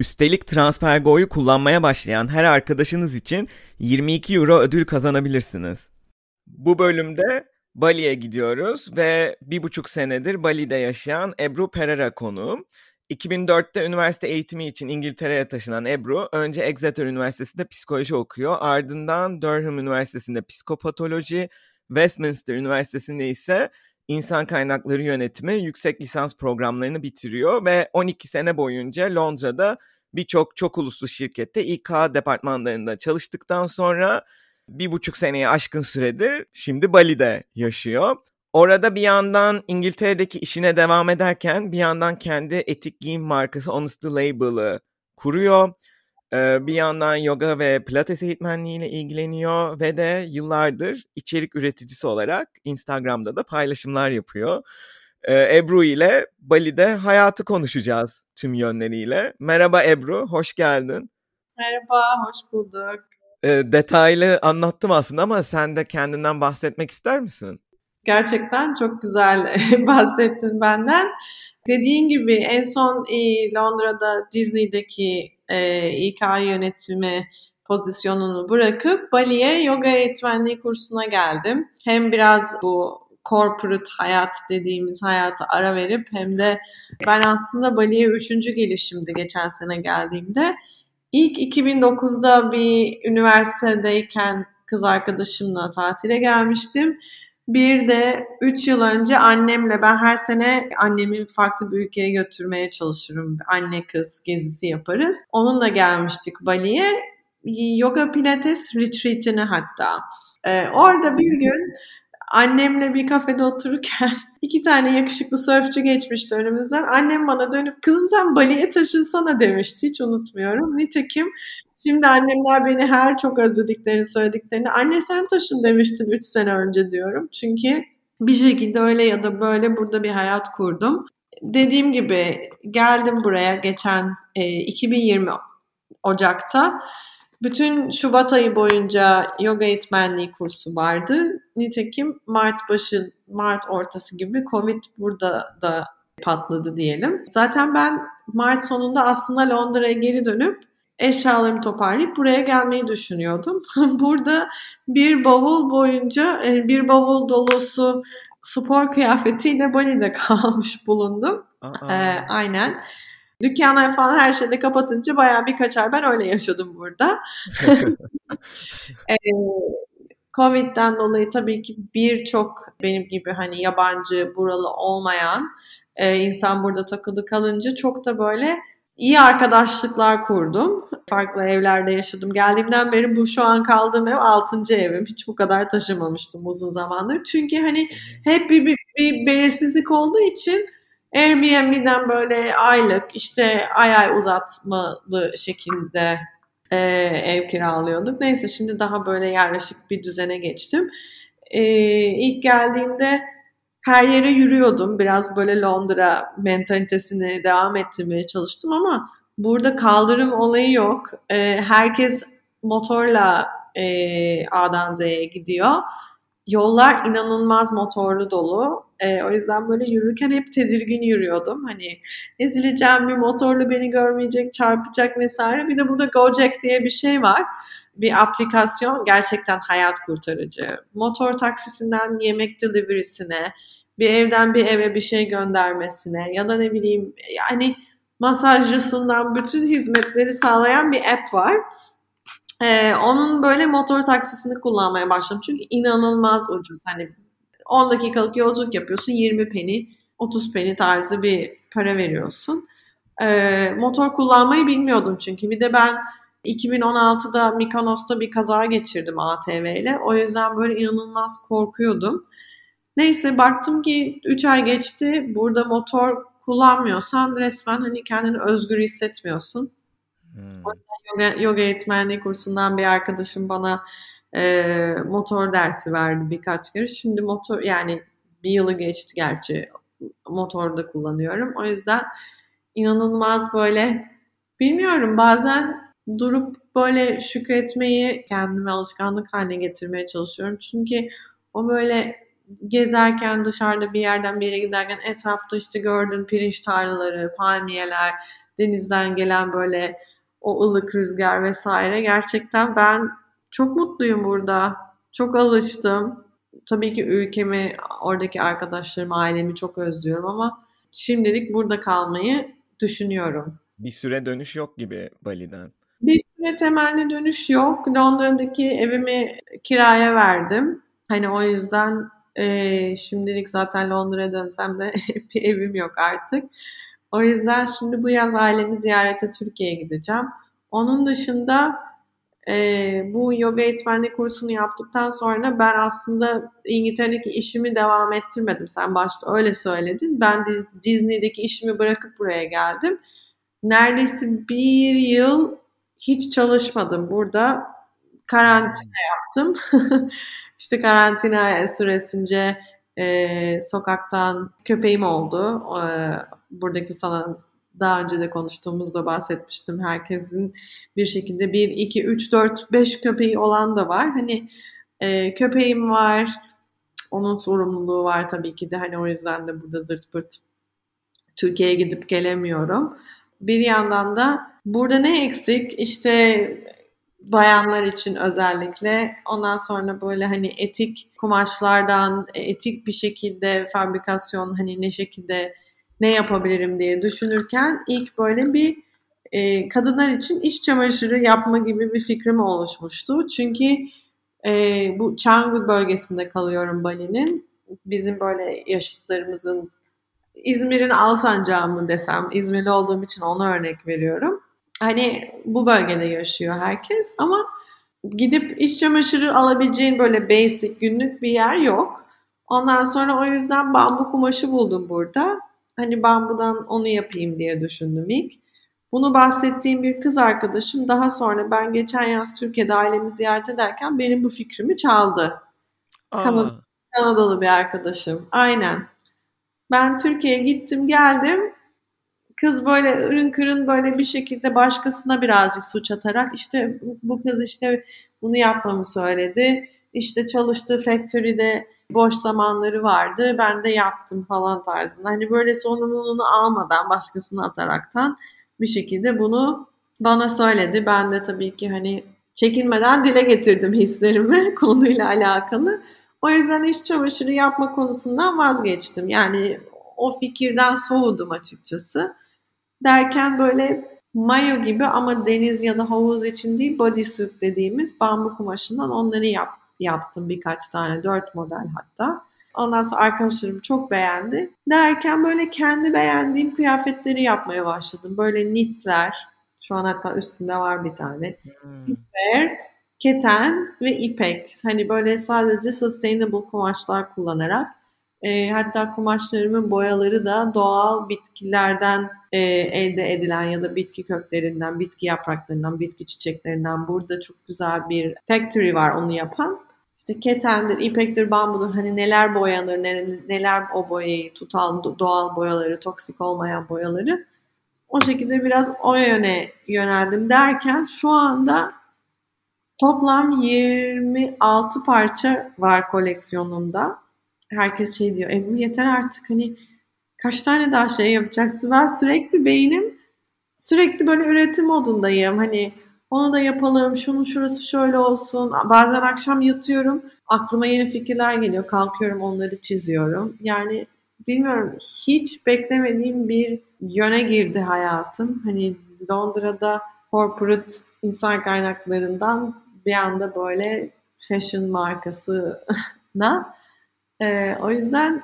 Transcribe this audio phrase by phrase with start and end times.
[0.00, 3.48] Üstelik TransferGo'yu kullanmaya başlayan her arkadaşınız için
[3.78, 5.88] 22 euro ödül kazanabilirsiniz.
[6.46, 12.64] Bu bölümde Bali'ye gidiyoruz ve bir buçuk senedir Bali'de yaşayan Ebru Pereira konuğum.
[13.10, 20.42] 2004'te üniversite eğitimi için İngiltere'ye taşınan Ebru, önce Exeter Üniversitesi'nde psikoloji okuyor, ardından Durham Üniversitesi'nde
[20.42, 21.48] psikopatoloji,
[21.88, 23.70] Westminster Üniversitesi'nde ise
[24.08, 29.78] insan kaynakları yönetimi yüksek lisans programlarını bitiriyor ve 12 sene boyunca Londra'da
[30.14, 34.24] birçok çok uluslu şirkette İK departmanlarında çalıştıktan sonra
[34.68, 38.16] bir buçuk seneye aşkın süredir şimdi Bali'de yaşıyor.
[38.52, 44.80] Orada bir yandan İngiltere'deki işine devam ederken bir yandan kendi etik giyim markası Honest Label'ı
[45.16, 45.72] kuruyor.
[46.34, 53.36] Ee, bir yandan yoga ve pilates eğitmenliğiyle ilgileniyor ve de yıllardır içerik üreticisi olarak Instagram'da
[53.36, 54.62] da paylaşımlar yapıyor.
[55.24, 59.34] Ee, Ebru ile Bali'de hayatı konuşacağız tüm yönleriyle.
[59.38, 61.10] Merhaba Ebru, hoş geldin.
[61.58, 63.04] Merhaba, hoş bulduk.
[63.44, 67.60] Ee, detaylı anlattım aslında ama sen de kendinden bahsetmek ister misin?
[68.04, 71.08] Gerçekten çok güzel bahsettin benden.
[71.68, 73.04] Dediğin gibi en son
[73.56, 77.28] Londra'da Disney'deki e, İK yönetimi
[77.64, 81.68] pozisyonunu bırakıp Bali'ye yoga eğitmenliği kursuna geldim.
[81.84, 86.60] Hem biraz bu corporate hayat dediğimiz hayata ara verip hem de
[87.06, 90.54] ben aslında Bali'ye üçüncü gelişimdi geçen sene geldiğimde.
[91.12, 96.98] İlk 2009'da bir üniversitedeyken kız arkadaşımla tatile gelmiştim.
[97.48, 103.38] Bir de 3 yıl önce annemle ben her sene annemi farklı bir ülkeye götürmeye çalışırım.
[103.46, 105.16] Anne kız gezisi yaparız.
[105.32, 106.90] Onunla gelmiştik Bali'ye.
[107.76, 110.00] Yoga Pilates retreat'ine hatta.
[110.44, 111.72] Ee, orada bir gün
[112.32, 116.82] annemle bir kafede otururken iki tane yakışıklı sörfçü geçmişti önümüzden.
[116.82, 119.88] Annem bana dönüp kızım sen Bali'ye taşınsana demişti.
[119.88, 120.76] Hiç unutmuyorum.
[120.76, 121.26] Nitekim
[121.86, 127.28] Şimdi annemler beni her çok özlediklerini söylediklerini anne sen taşın demiştin 3 sene önce diyorum.
[127.32, 127.84] Çünkü
[128.20, 131.06] bir şekilde öyle ya da böyle burada bir hayat kurdum.
[131.42, 135.30] Dediğim gibi geldim buraya geçen e, 2020
[136.02, 136.80] Ocak'ta.
[137.42, 141.42] Bütün Şubat ayı boyunca yoga eğitmenliği kursu vardı.
[141.56, 145.84] Nitekim Mart başı, Mart ortası gibi Covid burada da
[146.22, 147.24] patladı diyelim.
[147.28, 153.62] Zaten ben Mart sonunda aslında Londra'ya geri dönüp eşyalarımı toparlayıp buraya gelmeyi düşünüyordum.
[154.00, 154.48] Burada
[154.88, 158.02] bir bavul boyunca e, bir bavul dolusu
[158.42, 161.46] spor kıyafetiyle Bali'de kalmış bulundum.
[161.90, 161.94] Ee,
[162.28, 162.80] aynen.
[163.42, 167.18] Dükkanlar falan her şeyde kapatınca bayağı birkaç ay ben öyle yaşadım burada.
[169.10, 169.16] ee,
[170.36, 175.50] Covid'den dolayı tabii ki birçok benim gibi hani yabancı, buralı olmayan
[175.96, 178.58] e, insan burada takılı kalınca çok da böyle
[178.96, 180.88] iyi arkadaşlıklar kurdum.
[181.08, 182.32] Farklı evlerde yaşadım.
[182.32, 184.74] Geldiğimden beri bu şu an kaldığım ev 6.
[184.74, 185.06] evim.
[185.06, 187.24] Hiç bu kadar taşımamıştım uzun zamandır.
[187.24, 187.88] Çünkü hani
[188.24, 190.66] hep bir, bir, bir belirsizlik olduğu için
[191.14, 196.20] Airbnb'den böyle aylık işte ay ay uzatmalı şekilde
[196.70, 196.76] e,
[197.24, 198.20] ev kiralıyorduk.
[198.20, 200.90] Neyse şimdi daha böyle yerleşik bir düzene geçtim.
[201.50, 201.62] E,
[202.04, 203.33] ilk geldiğimde
[203.84, 204.98] her yere yürüyordum.
[204.98, 211.10] Biraz böyle Londra mentalitesini devam ettirmeye çalıştım ama burada kaldırım olayı yok.
[211.30, 212.22] E, herkes
[212.62, 215.74] motorla e, A'dan Z'ye gidiyor.
[216.46, 218.84] Yollar inanılmaz motorlu dolu.
[219.00, 221.64] E, o yüzden böyle yürürken hep tedirgin yürüyordum.
[221.64, 221.98] Hani
[222.38, 225.68] ezileceğim bir motorlu beni görmeyecek, çarpacak vesaire.
[225.68, 227.42] Bir de burada Gojek diye bir şey var.
[227.96, 230.78] Bir aplikasyon gerçekten hayat kurtarıcı.
[230.94, 233.52] Motor taksisinden yemek delivery'sine,
[233.98, 237.76] bir evden bir eve bir şey göndermesine ya da ne bileyim yani
[238.20, 241.56] masajcısından bütün hizmetleri sağlayan bir app var.
[242.62, 245.42] Ee, onun böyle motor taksisini kullanmaya başladım.
[245.46, 246.80] Çünkü inanılmaz ucuz.
[246.86, 247.08] Hani
[247.66, 249.88] 10 dakikalık yolculuk yapıyorsun 20 peni
[250.18, 252.68] 30 peni tarzı bir para veriyorsun.
[253.22, 255.50] Ee, motor kullanmayı bilmiyordum çünkü.
[255.50, 255.96] Bir de ben
[256.44, 259.98] 2016'da Mikonos'ta bir kaza geçirdim ATV ile.
[260.04, 262.26] O yüzden böyle inanılmaz korkuyordum.
[262.96, 265.26] Neyse baktım ki 3 ay geçti.
[265.34, 269.70] Burada motor kullanmıyorsan resmen hani kendini özgür hissetmiyorsun.
[270.32, 270.42] Hmm.
[270.64, 273.84] O yüzden yoga, yoga eğitmenliği kursundan bir arkadaşım bana
[274.32, 274.62] e,
[275.06, 276.88] motor dersi verdi birkaç kere.
[276.88, 278.02] Şimdi motor yani
[278.42, 279.68] bir yılı geçti gerçi
[280.28, 281.52] motorda kullanıyorum.
[281.56, 282.02] O yüzden
[282.74, 284.10] inanılmaz böyle
[284.60, 290.56] bilmiyorum bazen durup böyle şükretmeyi kendime alışkanlık haline getirmeye çalışıyorum.
[290.58, 291.08] Çünkü
[291.54, 292.23] o böyle
[292.68, 298.14] gezerken dışarıda bir yerden bir yere giderken etrafta işte gördüğün pirinç tarlaları, palmiyeler,
[298.58, 299.98] denizden gelen böyle
[300.40, 302.00] o ılık rüzgar vesaire.
[302.00, 303.10] Gerçekten ben
[303.50, 304.76] çok mutluyum burada.
[305.12, 306.24] Çok alıştım.
[306.68, 313.58] Tabii ki ülkemi, oradaki arkadaşlarımı, ailemi çok özlüyorum ama şimdilik burada kalmayı düşünüyorum.
[313.78, 315.72] Bir süre dönüş yok gibi Bali'den.
[316.02, 317.88] Bir süre temelli dönüş yok.
[317.88, 320.82] Londra'daki evimi kiraya verdim.
[321.08, 324.92] Hani o yüzden e, şimdilik zaten Londra'ya dönsem de
[325.34, 326.44] bir evim yok artık.
[327.12, 330.24] O yüzden şimdi bu yaz ailemi ziyarete Türkiye'ye gideceğim.
[330.70, 331.76] Onun dışında
[332.48, 332.54] e,
[333.14, 338.68] bu yoga eğitmenlik kursunu yaptıktan sonra ben aslında İngiltere'deki işimi devam ettirmedim.
[338.68, 340.20] Sen başta öyle söyledin.
[340.20, 340.44] Ben
[340.84, 343.00] Disney'deki işimi bırakıp buraya geldim.
[343.62, 345.56] Neredeyse bir yıl
[346.00, 347.66] hiç çalışmadım burada.
[348.26, 349.56] Karantina yaptım.
[350.64, 352.58] İşte karantina süresince
[352.98, 355.62] e, sokaktan köpeğim oldu.
[355.78, 355.84] E,
[356.50, 357.34] buradaki sana
[357.80, 359.80] daha önce de konuştuğumuzda bahsetmiştim.
[359.80, 360.54] Herkesin
[360.96, 364.10] bir şekilde 1, 2, 3, 4, 5 köpeği olan da var.
[364.10, 364.48] Hani
[365.00, 366.30] e, köpeğim var.
[367.10, 368.76] Onun sorumluluğu var tabii ki de.
[368.76, 370.36] Hani o yüzden de burada zırt pırt
[371.36, 372.98] Türkiye'ye gidip gelemiyorum.
[373.40, 375.78] Bir yandan da burada ne eksik?
[375.78, 376.10] İşte
[377.32, 379.16] bayanlar için özellikle.
[379.26, 385.54] Ondan sonra böyle hani etik kumaşlardan etik bir şekilde fabrikasyon hani ne şekilde
[386.00, 388.76] ne yapabilirim diye düşünürken ilk böyle bir
[389.32, 393.26] e, kadınlar için iç çamaşırı yapma gibi bir fikrim oluşmuştu.
[393.28, 393.64] Çünkü
[394.46, 397.48] e, bu Canggu bölgesinde kalıyorum Bali'nin.
[397.86, 399.70] Bizim böyle yaşıtlarımızın
[400.34, 404.40] İzmir'in Alsancağı mı desem, İzmirli olduğum için ona örnek veriyorum.
[404.80, 407.46] Hani bu bölgede yaşıyor herkes ama
[408.10, 412.04] gidip iç çamaşırı alabileceğin böyle basic günlük bir yer yok.
[412.48, 415.38] Ondan sonra o yüzden bambu kumaşı buldum burada.
[415.76, 418.32] Hani bambudan onu yapayım diye düşündüm ilk.
[418.92, 424.24] Bunu bahsettiğim bir kız arkadaşım daha sonra ben geçen yaz Türkiye'de ailemi ziyaret ederken benim
[424.24, 425.42] bu fikrimi çaldı.
[426.10, 426.50] Kanad
[426.90, 428.28] Kanadalı bir arkadaşım.
[428.32, 428.88] Aynen.
[429.70, 431.53] Ben Türkiye'ye gittim geldim.
[432.40, 437.84] Kız böyle ürün kırın böyle bir şekilde başkasına birazcık suç atarak işte bu kız işte
[438.22, 439.68] bunu yapmamı söyledi.
[439.92, 443.36] İşte çalıştığı factory'de boş zamanları vardı.
[443.38, 445.08] Ben de yaptım falan tarzında.
[445.08, 448.16] Hani böyle sorumluluğunu almadan başkasına ataraktan
[448.60, 449.68] bir şekilde bunu
[450.00, 450.86] bana söyledi.
[450.86, 452.04] Ben de tabii ki hani
[452.34, 455.82] çekinmeden dile getirdim hislerimi konuyla alakalı.
[456.22, 459.08] O yüzden iş çamaşırı yapma konusundan vazgeçtim.
[459.08, 459.60] Yani
[459.96, 462.14] o fikirden soğudum açıkçası.
[462.84, 468.90] Derken böyle mayo gibi ama deniz ya da havuz için değil bodysuit dediğimiz bambu kumaşından
[468.90, 469.48] onları yap,
[469.80, 471.02] yaptım birkaç tane.
[471.02, 472.24] Dört model hatta.
[472.54, 474.50] Ondan sonra arkadaşlarım çok beğendi.
[474.70, 478.14] Derken böyle kendi beğendiğim kıyafetleri yapmaya başladım.
[478.18, 479.16] Böyle knitler.
[479.60, 481.36] Şu an hatta üstünde var bir tane.
[481.60, 481.84] Hmm.
[481.84, 482.56] Knitwear,
[482.98, 484.54] keten ve ipek.
[484.62, 487.66] Hani böyle sadece sustainable kumaşlar kullanarak
[488.24, 495.06] e, hatta kumaşlarımın boyaları da doğal bitkilerden e, elde edilen ya da bitki köklerinden, bitki
[495.06, 496.88] yapraklarından, bitki çiçeklerinden.
[496.88, 499.60] Burada çok güzel bir factory var onu yapan.
[499.98, 502.78] İşte ketendir, ipektir, bambudur hani neler boyanır,
[503.28, 507.26] neler o boyayı tutan doğal boyaları, toksik olmayan boyaları.
[507.88, 511.72] O şekilde biraz o yöne yöneldim derken şu anda
[512.78, 517.03] toplam 26 parça var koleksiyonumda
[517.50, 518.30] herkes şey diyor.
[518.30, 519.56] Ebru yeter artık hani
[520.22, 521.70] kaç tane daha şey yapacaksın?
[521.70, 522.94] Ben sürekli beynim
[523.58, 525.38] sürekli böyle üretim modundayım.
[525.38, 525.72] Hani
[526.10, 528.52] onu da yapalım, şunun şurası şöyle olsun.
[528.64, 531.66] Bazen akşam yatıyorum, aklıma yeni fikirler geliyor.
[531.66, 533.36] Kalkıyorum, onları çiziyorum.
[533.40, 533.86] Yani
[534.26, 538.40] bilmiyorum, hiç beklemediğim bir yöne girdi hayatım.
[538.44, 538.76] Hani
[539.10, 540.72] Londra'da corporate
[541.02, 542.54] insan kaynaklarından
[542.86, 543.90] bir anda böyle
[544.28, 546.54] fashion markasına
[547.20, 548.22] ee, o yüzden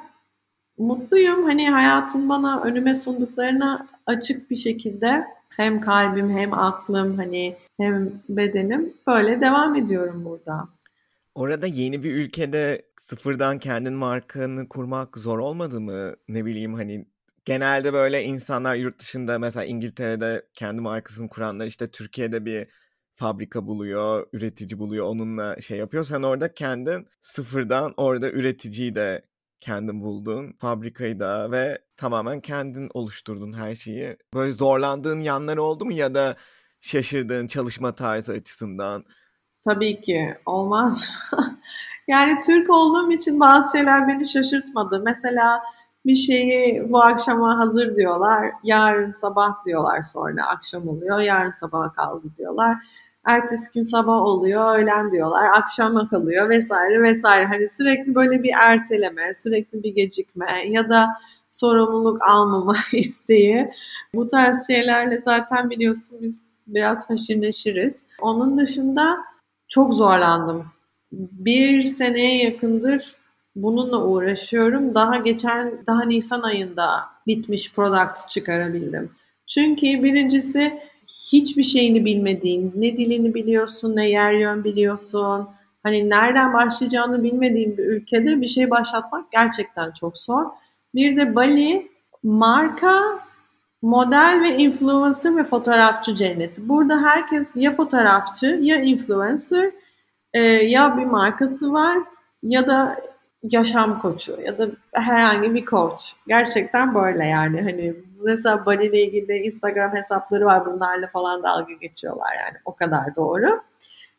[0.78, 1.44] mutluyum.
[1.44, 5.24] Hani hayatın bana önüme sunduklarına açık bir şekilde
[5.56, 10.68] hem kalbim hem aklım hani hem bedenim böyle devam ediyorum burada.
[11.34, 16.14] Orada yeni bir ülkede sıfırdan kendin markanı kurmak zor olmadı mı?
[16.28, 17.06] Ne bileyim hani
[17.44, 22.66] genelde böyle insanlar yurt dışında mesela İngiltere'de kendi markasını kuranlar işte Türkiye'de bir
[23.20, 26.04] fabrika buluyor, üretici buluyor, onunla şey yapıyor.
[26.04, 29.22] Sen orada kendin sıfırdan orada üreticiyi de
[29.60, 34.16] kendin buldun, fabrikayı da ve tamamen kendin oluşturdun her şeyi.
[34.34, 36.36] Böyle zorlandığın yanları oldu mu ya da
[36.80, 39.04] şaşırdığın çalışma tarzı açısından?
[39.64, 41.10] Tabii ki olmaz.
[42.08, 45.02] yani Türk olduğum için bazı şeyler beni şaşırtmadı.
[45.04, 45.62] Mesela
[46.06, 48.50] bir şeyi bu akşama hazır diyorlar.
[48.62, 51.20] Yarın sabah diyorlar sonra akşam oluyor.
[51.20, 52.76] Yarın sabaha kaldı diyorlar.
[53.26, 57.46] Ertesi gün sabah oluyor, öğlen diyorlar, akşama kalıyor vesaire vesaire.
[57.46, 61.08] Hani sürekli böyle bir erteleme, sürekli bir gecikme ya da
[61.52, 63.70] sorumluluk almama isteği.
[64.14, 68.02] Bu tarz şeylerle zaten biliyorsun biz biraz haşır neşiriz.
[68.20, 69.18] Onun dışında
[69.68, 70.66] çok zorlandım.
[71.12, 73.14] Bir seneye yakındır
[73.56, 74.94] bununla uğraşıyorum.
[74.94, 79.10] Daha geçen, daha Nisan ayında bitmiş product çıkarabildim.
[79.46, 80.80] Çünkü birincisi
[81.32, 85.48] hiçbir şeyini bilmediğin, ne dilini biliyorsun, ne yer yön biliyorsun.
[85.82, 90.44] Hani nereden başlayacağını bilmediğin bir ülkede bir şey başlatmak gerçekten çok zor.
[90.94, 91.88] Bir de Bali
[92.22, 93.02] marka,
[93.82, 96.68] model ve influencer ve fotoğrafçı cenneti.
[96.68, 99.70] Burada herkes ya fotoğrafçı ya influencer
[100.32, 101.98] e, ya bir markası var
[102.42, 102.96] ya da
[103.42, 106.14] yaşam koçu ya da herhangi bir koç.
[106.28, 107.94] Gerçekten böyle yani hani
[108.24, 113.60] mesela Bali ile ilgili Instagram hesapları var bunlarla falan dalga geçiyorlar yani o kadar doğru.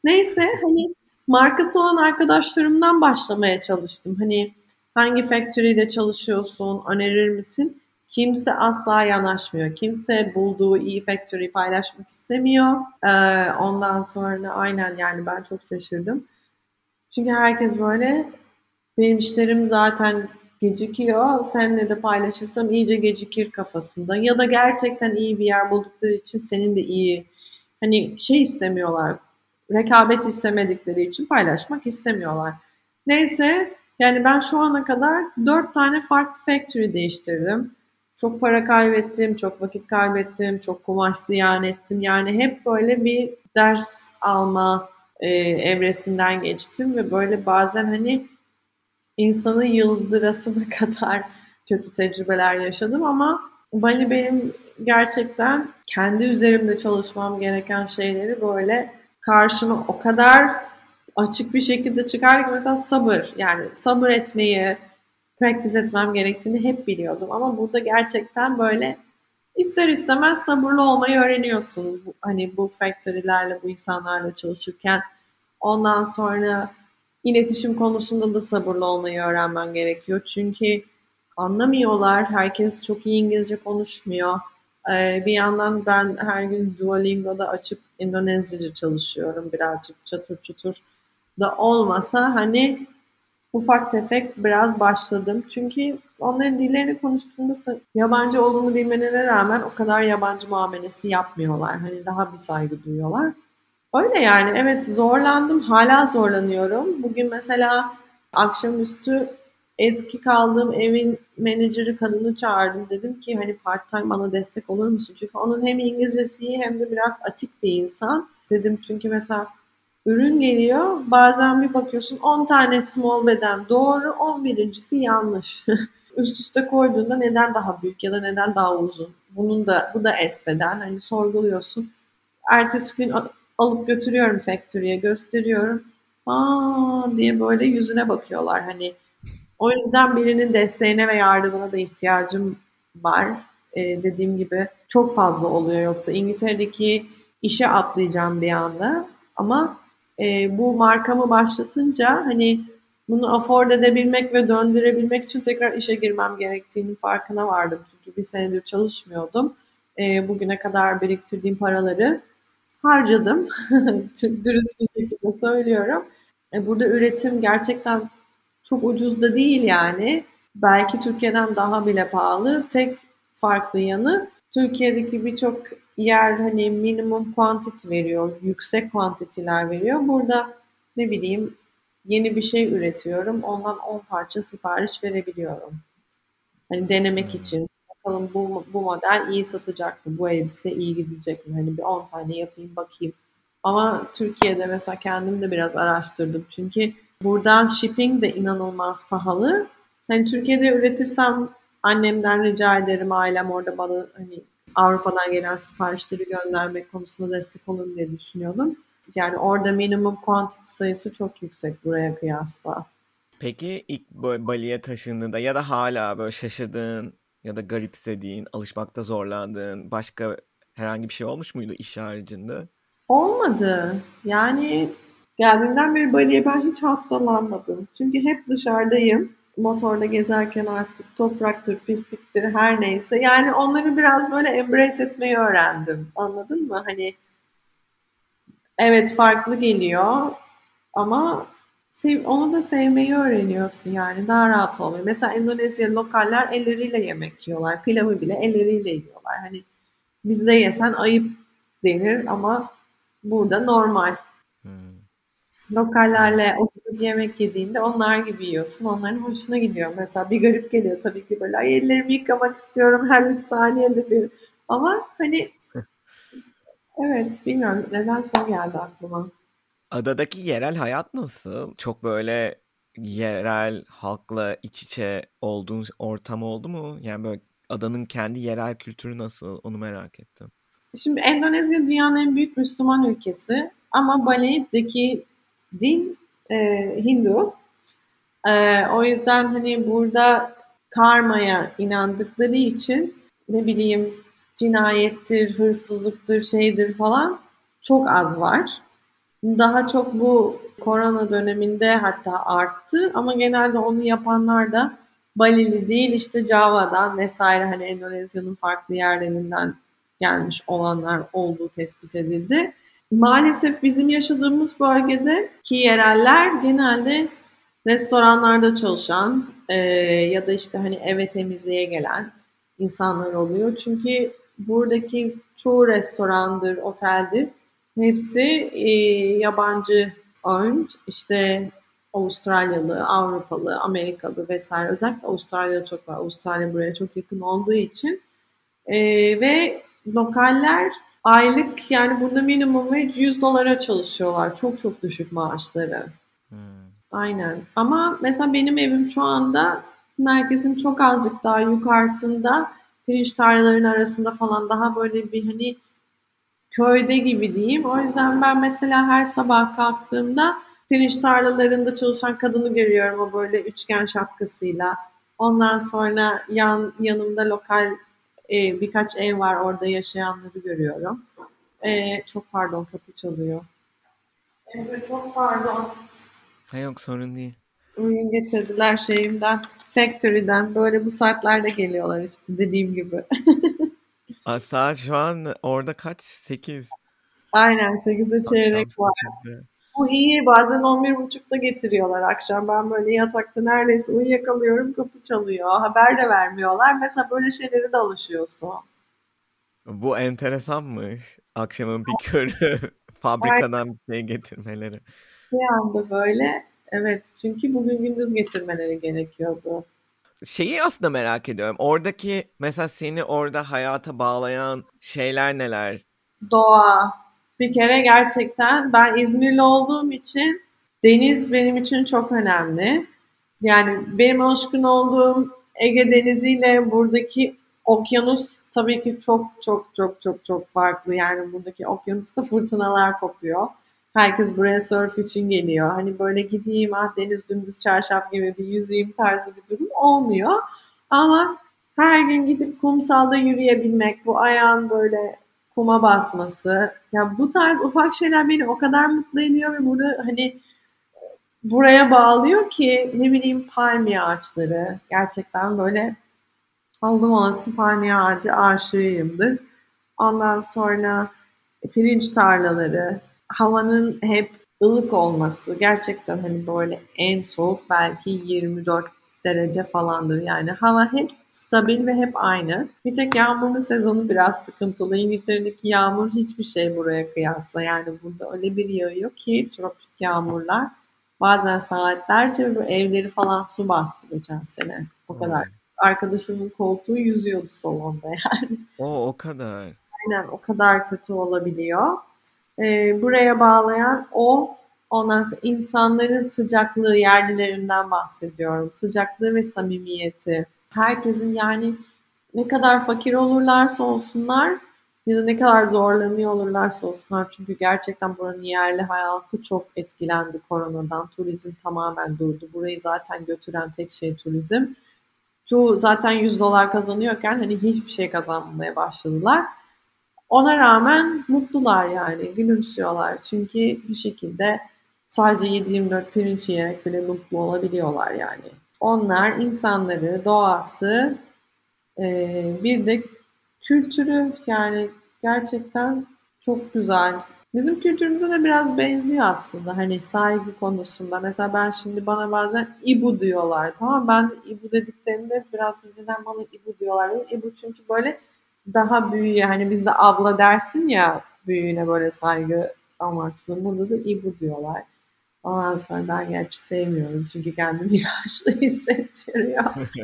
[0.03, 0.93] Neyse hani
[1.27, 4.15] markası olan arkadaşlarımdan başlamaya çalıştım.
[4.19, 4.53] Hani
[4.95, 7.81] hangi factory ile çalışıyorsun, önerir misin?
[8.09, 9.75] Kimse asla yanaşmıyor.
[9.75, 12.77] Kimse bulduğu iyi factory paylaşmak istemiyor.
[13.03, 13.07] Ee,
[13.51, 16.27] ondan sonra aynen yani ben çok şaşırdım.
[17.15, 18.25] Çünkü herkes böyle
[18.97, 20.27] benim işlerim zaten
[20.61, 21.45] gecikiyor.
[21.45, 24.15] Seninle de paylaşırsam iyice gecikir kafasında.
[24.15, 27.25] Ya da gerçekten iyi bir yer buldukları için senin de iyi
[27.83, 29.15] hani şey istemiyorlar.
[29.71, 32.53] Rekabet istemedikleri için paylaşmak istemiyorlar.
[33.07, 37.71] Neyse yani ben şu ana kadar dört tane farklı factory değiştirdim.
[38.15, 42.01] Çok para kaybettim, çok vakit kaybettim, çok kumaş ziyan ettim.
[42.01, 48.25] Yani hep böyle bir ders alma e, evresinden geçtim ve böyle bazen hani
[49.21, 51.21] insanı yıldırasına kadar
[51.69, 53.41] kötü tecrübeler yaşadım ama
[53.73, 60.51] Bali benim gerçekten kendi üzerimde çalışmam gereken şeyleri böyle karşıma o kadar
[61.15, 64.77] açık bir şekilde çıkar ki mesela sabır yani sabır etmeyi
[65.39, 68.97] practice etmem gerektiğini hep biliyordum ama burada gerçekten böyle
[69.55, 72.03] ister istemez sabırlı olmayı öğreniyorsun.
[72.21, 75.01] Hani bu factory'lerle, bu insanlarla çalışırken.
[75.59, 76.71] Ondan sonra
[77.23, 80.21] iletişim konusunda da sabırlı olmayı öğrenmen gerekiyor.
[80.25, 80.81] Çünkü
[81.37, 82.25] anlamıyorlar.
[82.25, 84.39] Herkes çok iyi İngilizce konuşmuyor.
[84.93, 90.75] Ee, bir yandan ben her gün Duolingo'da açıp İndonezyaca çalışıyorum birazcık çatır çutur
[91.39, 92.87] da olmasa hani
[93.53, 95.43] ufak tefek biraz başladım.
[95.49, 97.55] Çünkü onların dillerini konuştuğunda
[97.95, 101.77] yabancı olduğunu bilmelerine rağmen o kadar yabancı muamelesi yapmıyorlar.
[101.77, 103.33] Hani daha bir saygı duyuyorlar.
[103.93, 105.59] Öyle yani evet zorlandım.
[105.59, 107.03] Hala zorlanıyorum.
[107.03, 107.93] Bugün mesela
[108.33, 109.29] akşamüstü
[109.77, 112.87] eski kaldığım evin menajeri kadını çağırdım.
[112.89, 115.15] Dedim ki hani part time bana destek olur musun?
[115.19, 118.29] Çünkü onun hem İngilizcesi hem de biraz atik bir insan.
[118.49, 119.47] Dedim çünkü mesela
[120.05, 120.97] ürün geliyor.
[121.07, 125.65] Bazen bir bakıyorsun 10 tane small beden doğru 11.si yanlış.
[126.17, 129.09] Üst üste koyduğunda neden daha büyük ya da neden daha uzun?
[129.29, 130.79] Bunun da bu da S beden.
[130.79, 131.91] Hani sorguluyorsun.
[132.51, 133.11] Ertesi gün
[133.61, 135.83] alıp götürüyorum factory'e gösteriyorum.
[136.25, 138.61] Aa diye böyle yüzüne bakıyorlar.
[138.61, 138.93] Hani
[139.59, 142.57] o yüzden birinin desteğine ve yardımına da ihtiyacım
[142.95, 143.27] var.
[143.73, 147.05] Ee, dediğim gibi çok fazla oluyor yoksa İngiltere'deki
[147.41, 149.07] işe atlayacağım bir anda.
[149.35, 149.77] Ama
[150.19, 152.59] e, bu markamı başlatınca hani
[153.09, 157.79] bunu afford edebilmek ve döndürebilmek için tekrar işe girmem gerektiğinin farkına vardım.
[157.91, 159.53] Çünkü bir senedir çalışmıyordum.
[159.99, 162.21] E, bugüne kadar biriktirdiğim paraları
[162.81, 163.47] harcadım.
[164.21, 166.05] Dürüst bir şekilde söylüyorum.
[166.53, 168.01] E, burada üretim gerçekten
[168.63, 170.23] çok ucuz da değil yani.
[170.55, 172.65] Belki Türkiye'den daha bile pahalı.
[172.69, 172.97] Tek
[173.35, 175.57] farklı yanı Türkiye'deki birçok
[175.97, 179.99] yer hani minimum quantity veriyor, yüksek kuantitiler veriyor.
[180.07, 180.53] Burada
[180.97, 181.55] ne bileyim
[182.05, 183.43] yeni bir şey üretiyorum.
[183.43, 185.73] Ondan 10 parça sipariş verebiliyorum.
[186.69, 187.67] Hani denemek için
[188.05, 190.17] bakalım bu, bu model iyi satacak mı?
[190.17, 191.53] Bu elbise iyi gidecek mi?
[191.53, 193.13] Hani bir 10 tane yapayım bakayım.
[193.63, 196.45] Ama Türkiye'de mesela kendim de biraz araştırdım.
[196.49, 196.93] Çünkü
[197.23, 199.67] buradan shipping de inanılmaz pahalı.
[200.07, 201.49] Hani Türkiye'de üretirsem
[201.83, 203.11] annemden rica ederim.
[203.11, 204.43] Ailem orada bana hani
[204.75, 208.75] Avrupa'dan gelen siparişleri göndermek konusunda destek olur diye düşünüyordum.
[209.15, 212.85] Yani orada minimum quantity sayısı çok yüksek buraya kıyasla.
[213.39, 219.91] Peki ilk böyle Bali'ye taşındığında ya da hala böyle şaşırdığın ya da garipsediğin, alışmakta zorlandığın
[219.91, 220.37] başka
[220.73, 222.67] herhangi bir şey olmuş muydu iş haricinde?
[223.07, 223.95] Olmadı.
[224.25, 224.89] Yani
[225.37, 227.87] geldiğinden beri Bali'ye ben hiç hastalanmadım.
[227.97, 229.31] Çünkü hep dışarıdayım.
[229.57, 233.19] Motorda gezerken artık topraktır, pisliktir her neyse.
[233.19, 236.07] Yani onları biraz böyle embrace etmeyi öğrendim.
[236.15, 236.83] Anladın mı?
[236.85, 237.13] Hani
[238.77, 240.31] evet farklı geliyor
[240.93, 241.45] ama
[242.01, 245.05] sev, onu da sevmeyi öğreniyorsun yani daha rahat oluyor.
[245.05, 247.83] Mesela Endonezya lokaller elleriyle yemek yiyorlar.
[247.83, 249.37] Pilavı bile elleriyle yiyorlar.
[249.41, 249.63] Hani
[250.25, 251.27] bizde yesen ayıp
[251.83, 252.71] denir ama
[253.23, 254.15] burada normal.
[254.61, 254.71] Hmm.
[255.71, 258.85] Lokallerle oturup yemek yediğinde onlar gibi yiyorsun.
[258.85, 259.91] Onların hoşuna gidiyor.
[259.97, 264.29] Mesela bir garip geliyor tabii ki böyle Ay, ellerimi yıkamak istiyorum her 3 saniyede bir.
[264.67, 265.51] Ama hani
[266.97, 269.29] evet bilmiyorum neden sen geldi aklıma.
[269.91, 271.75] Adadaki yerel hayat nasıl?
[271.77, 272.55] Çok böyle
[272.97, 276.97] yerel halkla iç içe olduğun ortam oldu mu?
[277.01, 279.59] Yani böyle adanın kendi yerel kültürü nasıl?
[279.63, 280.51] Onu merak ettim.
[280.97, 285.23] Şimdi Endonezya dünyanın en büyük Müslüman ülkesi ama Bali'deki
[285.79, 286.17] din
[286.49, 286.55] e,
[287.03, 287.53] Hindu.
[288.47, 290.55] E, o yüzden hani burada
[290.89, 293.15] karmaya inandıkları için
[293.49, 294.13] ne bileyim
[294.55, 297.39] cinayettir, hırsızlıktır, şeydir falan
[297.81, 298.81] çok az var.
[299.43, 304.93] Daha çok bu korona döneminde hatta arttı ama genelde onu yapanlar da
[305.35, 309.75] Balili değil işte Java'dan vesaire hani Endonezya'nın farklı yerlerinden
[310.21, 312.73] gelmiş olanlar olduğu tespit edildi.
[313.11, 317.27] Maalesef bizim yaşadığımız bölgede ki yereller genelde
[317.87, 319.75] restoranlarda çalışan e,
[320.31, 322.31] ya da işte hani eve temizliğe gelen
[322.79, 323.75] insanlar oluyor.
[323.75, 327.49] Çünkü buradaki çoğu restorandır, oteldir
[327.99, 328.41] hepsi
[328.73, 328.89] e,
[329.37, 330.89] yabancı owned.
[331.07, 331.69] İşte
[332.13, 334.89] Avustralyalı, Avrupalı, Amerikalı vesaire.
[334.89, 336.15] Özellikle Avustralya çok var.
[336.15, 338.21] Avustralya buraya çok yakın olduğu için.
[338.85, 338.97] E,
[339.41, 340.91] ve lokaller
[341.23, 344.55] aylık yani burada minimum 100 dolara çalışıyorlar.
[344.55, 346.05] Çok çok düşük maaşları.
[346.49, 346.57] Hmm.
[347.11, 347.57] Aynen.
[347.75, 349.83] Ama mesela benim evim şu anda
[350.17, 352.71] merkezin çok azıcık daha yukarısında
[353.05, 355.75] pirinç tarlaların arasında falan daha böyle bir hani
[356.71, 357.85] köyde gibi diyeyim.
[357.85, 360.57] O yüzden ben mesela her sabah kalktığımda
[360.89, 364.97] pirinç tarlalarında çalışan kadını görüyorum o böyle üçgen şapkasıyla.
[365.37, 367.91] Ondan sonra yan yanımda lokal
[368.49, 371.23] e, birkaç ev var orada yaşayanları görüyorum.
[371.85, 373.61] E, çok pardon kapı çalıyor.
[374.75, 375.89] Evet çok pardon.
[376.67, 377.53] Ha yok sorun değil.
[377.97, 379.61] Ürün getirdiler şeyimden,
[379.95, 380.75] factory'den.
[380.75, 383.23] Böyle bu saatlerde geliyorlar işte dediğim gibi.
[384.51, 386.21] Aa, saat şu an orada kaç?
[386.21, 386.89] 8.
[387.51, 389.13] Aynen 8'e çeyrek var.
[389.97, 392.67] Bu iyi bazen 11.30'da getiriyorlar akşam.
[392.67, 395.79] Ben böyle yatakta neredeyse uyuyakalıyorum kapı çalıyor.
[395.79, 396.99] Haber de vermiyorlar.
[397.01, 398.69] Mesela böyle şeylere de alışıyorsun.
[399.85, 401.39] Bu enteresanmış.
[401.55, 402.79] Akşamın bir körü
[403.19, 404.99] fabrikadan bir şey getirmeleri.
[405.51, 409.85] Bir anda böyle evet çünkü bugün gündüz getirmeleri gerekiyordu.
[410.45, 411.75] Şeyi aslında merak ediyorum.
[411.79, 416.01] Oradaki mesela seni orada hayata bağlayan şeyler neler?
[416.51, 417.13] Doğa.
[417.59, 420.61] Bir kere gerçekten ben İzmirli olduğum için
[421.03, 423.05] deniz benim için çok önemli.
[423.61, 430.45] Yani benim alışkın olduğum Ege Denizi ile buradaki okyanus tabii ki çok çok çok çok
[430.45, 431.15] çok farklı.
[431.15, 433.67] Yani buradaki okyanusta fırtınalar kopuyor.
[434.13, 435.91] Herkes buraya surf için geliyor.
[435.91, 440.51] Hani böyle gideyim ah deniz dümdüz çarşaf gibi bir yüzeyim tarzı bir durum olmuyor.
[441.09, 441.57] Ama
[441.95, 445.35] her gün gidip kumsalda yürüyebilmek, bu ayağın böyle
[445.75, 446.93] kuma basması.
[447.13, 450.59] Ya bu tarz ufak şeyler beni o kadar mutlu ediyor ve burada hani
[451.63, 456.15] buraya bağlıyor ki ne bileyim palmiye ağaçları gerçekten böyle
[457.01, 459.59] oldum olası palmiye ağacı aşığıyımdır.
[460.17, 461.27] Ondan sonra
[461.93, 463.21] pirinç tarlaları,
[463.53, 464.49] havanın hep
[464.83, 469.05] ılık olması gerçekten hani böyle en soğuk belki 24
[469.45, 470.41] derece falandır.
[470.41, 472.87] Yani hava hep stabil ve hep aynı.
[473.05, 475.17] Bir tek yağmurlu sezonu biraz sıkıntılı.
[475.17, 477.83] İngiltere'deki yağmur hiçbir şey buraya kıyasla.
[477.83, 480.87] Yani burada öyle bir yağıyor ki tropik yağmurlar.
[481.41, 485.05] Bazen saatlerce bu evleri falan su bastı geçen sene.
[485.27, 485.65] O kadar.
[485.65, 485.71] Hmm.
[485.97, 488.77] Arkadaşımın koltuğu yüzüyordu salonda yani.
[488.99, 489.83] O o kadar.
[489.83, 492.17] Aynen o kadar kötü olabiliyor.
[492.79, 494.77] Ee, buraya bağlayan o
[495.11, 498.91] Ondan sonra insanların sıcaklığı, yerlilerinden bahsediyorum.
[498.93, 500.65] Sıcaklığı ve samimiyeti.
[500.89, 501.93] Herkesin yani
[502.53, 504.71] ne kadar fakir olurlarsa olsunlar
[505.25, 511.27] ya da ne kadar zorlanıyor olurlarsa olsunlar çünkü gerçekten buranın yerli hayatı çok etkilendi koronadan.
[511.27, 512.69] Turizm tamamen durdu.
[512.73, 514.85] Burayı zaten götüren tek şey turizm.
[515.65, 519.65] Çoğu zaten 100 dolar kazanıyorken hani hiçbir şey kazanmaya başladılar.
[520.51, 523.37] Ona rağmen mutlular yani, gülümsüyorlar.
[523.43, 524.79] Çünkü bu şekilde
[525.27, 528.71] sadece 7-24 pirinç yiyerek bile mutlu olabiliyorlar yani.
[528.99, 531.37] Onlar insanları, doğası,
[532.83, 533.21] bir de
[533.81, 535.09] kültürü yani
[535.43, 536.25] gerçekten
[536.59, 537.35] çok güzel.
[537.73, 541.39] Bizim kültürümüze de biraz benziyor aslında hani saygı konusunda.
[541.39, 546.99] Mesela ben şimdi bana bazen İbu diyorlar tamam Ben İbu dediklerinde biraz neden bana İbu
[546.99, 547.31] diyorlar.
[547.51, 548.39] İbu çünkü böyle
[548.93, 553.83] daha büyüğe hani bizde abla dersin ya büyüğüne böyle saygı amaçlı.
[553.83, 555.03] Burada da İbu diyorlar.
[555.63, 559.85] Ondan sonra ben gerçi sevmiyorum çünkü kendimi yaşlı hissettiriyor.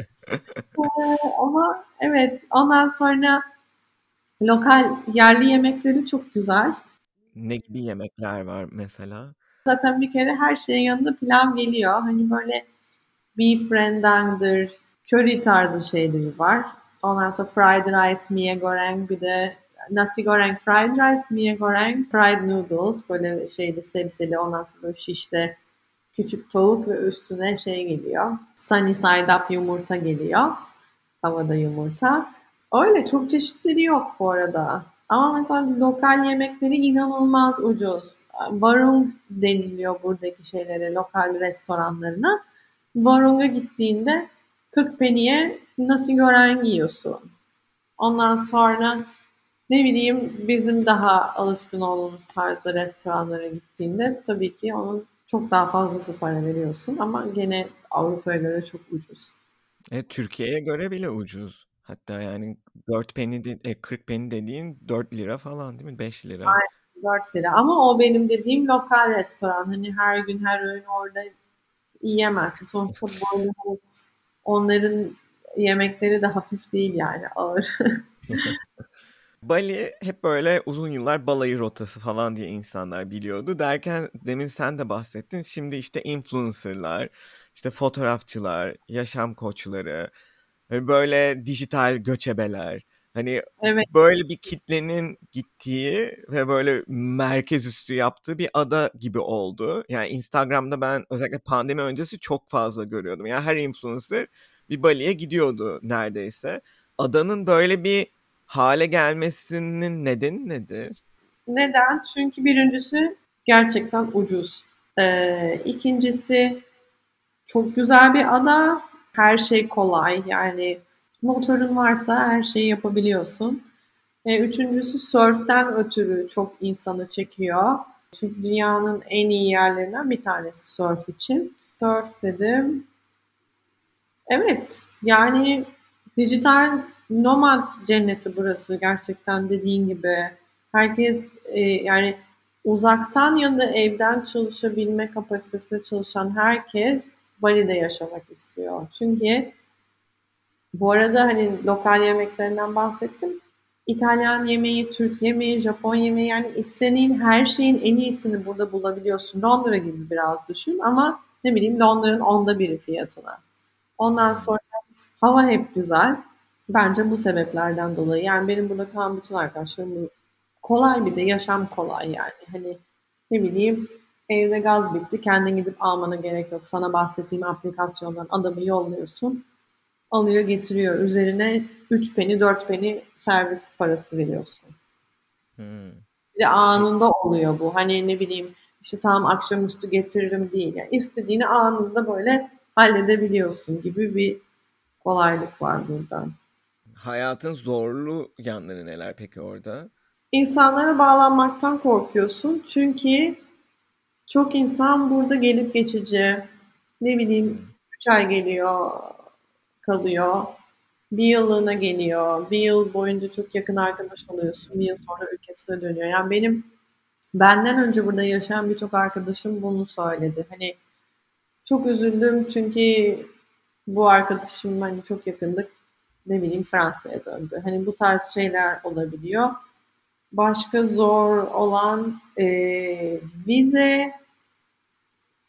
[0.78, 3.43] ee, ama evet ondan sonra
[4.41, 6.74] lokal yerli yemekleri çok güzel.
[7.36, 9.34] Ne gibi yemekler var mesela?
[9.65, 12.02] Zaten bir kere her şeyin yanında pilav geliyor.
[12.02, 12.65] Hani böyle
[13.38, 14.72] beef rendang'dır,
[15.13, 16.65] curry tarzı şeyleri var.
[17.08, 19.56] Ondan sonra fried rice, mie goreng bir de
[19.91, 25.58] nasi goreng fried rice, mie goreng, fried noodles böyle şeyli sebzeli ondan sonra şişte
[26.13, 28.32] küçük tavuk ve üstüne şey geliyor.
[28.60, 30.48] Sunny side up yumurta geliyor.
[31.22, 32.30] Tavada yumurta.
[32.74, 34.84] Öyle çok çeşitleri yok bu arada.
[35.10, 38.04] Ama mesela lokal yemekleri inanılmaz ucuz.
[38.52, 42.39] Varung deniliyor buradaki şeylere, lokal restoranlarına.
[42.96, 44.28] Varung'a gittiğinde
[44.78, 47.20] 40 peniye nasi goreng yiyorsun.
[47.98, 48.98] Ondan sonra
[49.70, 56.20] ne bileyim bizim daha alışkın olduğumuz tarzda restoranlara gittiğinde tabii ki onun çok daha fazlası
[56.20, 59.30] para veriyorsun ama gene Avrupa'ya göre çok ucuz.
[59.92, 61.68] E, Türkiye'ye göre bile ucuz.
[61.84, 66.00] Hatta yani 4 penny de, e, 40 penny dediğin 4 lira falan değil mi?
[66.00, 66.46] 5 lira.
[66.46, 69.66] Aynen 4 lira ama o benim dediğim lokal restoran.
[69.66, 71.20] Hani her gün her öğün orada
[72.02, 72.66] yiyemezsin.
[72.66, 73.78] Sonuçta böyle hani
[74.48, 75.12] onların
[75.58, 77.78] yemekleri de hafif değil yani ağır.
[79.42, 83.60] Bali hep böyle uzun yıllar balayı rotası falan diye insanlar biliyordu.
[83.60, 85.42] Derken demin sen de bahsettin.
[85.42, 87.10] Şimdi işte influencerlar,
[87.56, 90.10] işte fotoğrafçılar, yaşam koçları,
[90.72, 92.82] böyle dijital göçebeler.
[93.17, 93.86] Hani evet.
[93.93, 99.84] böyle bir kitlenin gittiği ve böyle merkez üstü yaptığı bir ada gibi oldu.
[99.89, 103.25] Yani Instagram'da ben özellikle pandemi öncesi çok fazla görüyordum.
[103.25, 104.27] Yani her influencer
[104.69, 106.62] bir Bali'ye gidiyordu neredeyse.
[106.97, 108.08] Adanın böyle bir
[108.45, 110.97] hale gelmesinin nedeni nedir?
[111.47, 112.03] Neden?
[112.13, 114.65] Çünkü birincisi gerçekten ucuz.
[114.99, 116.60] Ee, ikincisi
[117.45, 118.82] çok güzel bir ada.
[119.13, 120.21] Her şey kolay.
[120.25, 120.80] Yani
[121.21, 123.63] motorun varsa her şeyi yapabiliyorsun.
[124.25, 127.80] Ee, üçüncüsü surf'ten ötürü çok insanı çekiyor.
[128.19, 131.56] Çünkü dünyanın en iyi yerlerinden bir tanesi surf için.
[131.80, 132.84] Surf dedim.
[134.27, 135.63] Evet, yani
[136.17, 140.17] dijital nomad cenneti burası gerçekten dediğin gibi.
[140.71, 142.15] Herkes e, yani
[142.65, 148.88] uzaktan ya da evden çalışabilme kapasitesinde çalışan herkes Bali'de yaşamak istiyor.
[148.97, 149.51] Çünkü
[150.73, 153.30] bu arada hani lokal yemeklerinden bahsettim.
[153.88, 159.41] İtalyan yemeği, Türk yemeği, Japon yemeği yani istediğin her şeyin en iyisini burada bulabiliyorsun.
[159.41, 163.38] Londra gibi biraz düşün ama ne bileyim Londra'nın onda biri fiyatına.
[163.97, 164.60] Ondan sonra
[165.21, 166.17] hava hep güzel.
[166.69, 168.23] Bence bu sebeplerden dolayı.
[168.23, 170.10] Yani benim burada kalan bütün arkadaşlarım
[170.62, 172.32] kolay bir de yaşam kolay yani.
[172.51, 172.77] Hani
[173.32, 173.88] ne bileyim
[174.30, 176.62] evde gaz bitti kendin gidip almana gerek yok.
[176.67, 179.43] Sana bahsettiğim aplikasyondan adamı yolluyorsun.
[180.12, 181.00] Alıyor getiriyor.
[181.00, 184.70] Üzerine 3 peni 4 peni servis parası veriyorsun.
[185.56, 185.91] Hmm.
[186.36, 187.76] Bir de anında oluyor bu.
[187.76, 190.76] Hani ne bileyim işte tamam akşamüstü getiririm değil.
[190.76, 194.38] Yani istediğini anında böyle halledebiliyorsun gibi bir
[195.04, 196.32] kolaylık var buradan.
[196.93, 199.89] Hayatın zorlu yanları neler peki orada?
[200.32, 202.63] İnsanlara bağlanmaktan korkuyorsun.
[202.67, 203.36] Çünkü
[204.28, 206.38] çok insan burada gelip geçici.
[207.02, 207.62] Ne bileyim
[207.96, 208.91] 3 ay geliyor,
[209.88, 210.43] kalıyor.
[211.12, 212.52] Bir yıllığına geliyor.
[212.52, 214.80] Bir yıl boyunca çok yakın arkadaş oluyorsun.
[214.80, 216.08] Bir yıl sonra ülkesine dönüyor.
[216.08, 216.63] Yani benim
[217.34, 220.45] benden önce burada yaşayan birçok arkadaşım bunu söyledi.
[220.50, 220.76] Hani
[221.65, 223.17] çok üzüldüm çünkü
[223.88, 225.71] bu arkadaşım hani çok yakındık
[226.28, 227.62] ne bileyim Fransa'ya döndü.
[227.63, 229.50] Hani bu tarz şeyler olabiliyor.
[230.32, 232.45] Başka zor olan e,
[233.47, 234.12] vize,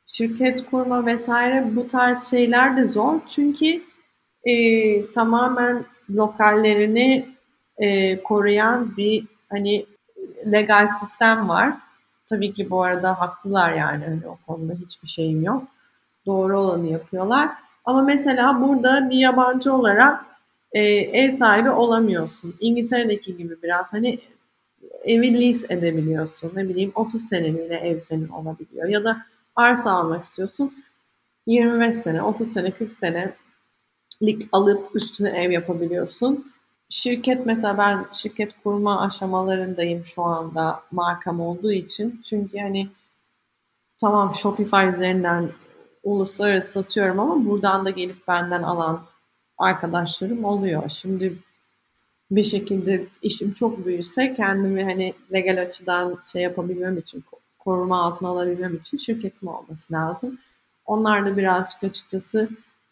[0.06, 3.20] şirket kurma vesaire bu tarz şeyler de zor.
[3.28, 3.82] Çünkü
[4.48, 7.28] e, tamamen lokallerini
[7.78, 9.86] e, koruyan bir Hani
[10.52, 11.72] legal sistem var.
[12.28, 15.62] Tabii ki bu arada haklılar yani hani o konuda hiçbir şeyim yok.
[16.26, 17.48] Doğru olanı yapıyorlar.
[17.84, 20.24] Ama mesela burada bir yabancı olarak
[20.72, 22.54] e, ev sahibi olamıyorsun.
[22.60, 24.18] İngiltere'deki gibi biraz hani
[25.04, 26.52] evi lease edebiliyorsun.
[26.56, 28.88] Ne bileyim 30 seneliğine ev senin olabiliyor.
[28.88, 29.22] Ya da
[29.56, 30.74] arsa almak istiyorsun.
[31.46, 32.92] 25 sene, 30 sene, 40
[34.20, 36.52] senelik alıp üstüne ev yapabiliyorsun.
[36.90, 42.20] Şirket mesela ben şirket kurma aşamalarındayım şu anda markam olduğu için.
[42.24, 42.88] Çünkü hani
[44.00, 45.48] tamam Shopify üzerinden
[46.02, 49.00] uluslararası satıyorum ama buradan da gelip benden alan
[49.58, 50.88] arkadaşlarım oluyor.
[50.88, 51.34] Şimdi
[52.30, 57.24] bir şekilde işim çok büyürse kendimi hani legal açıdan şey yapabilmem için
[57.58, 60.38] koruma altına alabilmem için şirketim olması lazım.
[60.86, 62.48] Onlar da birazcık açıkçası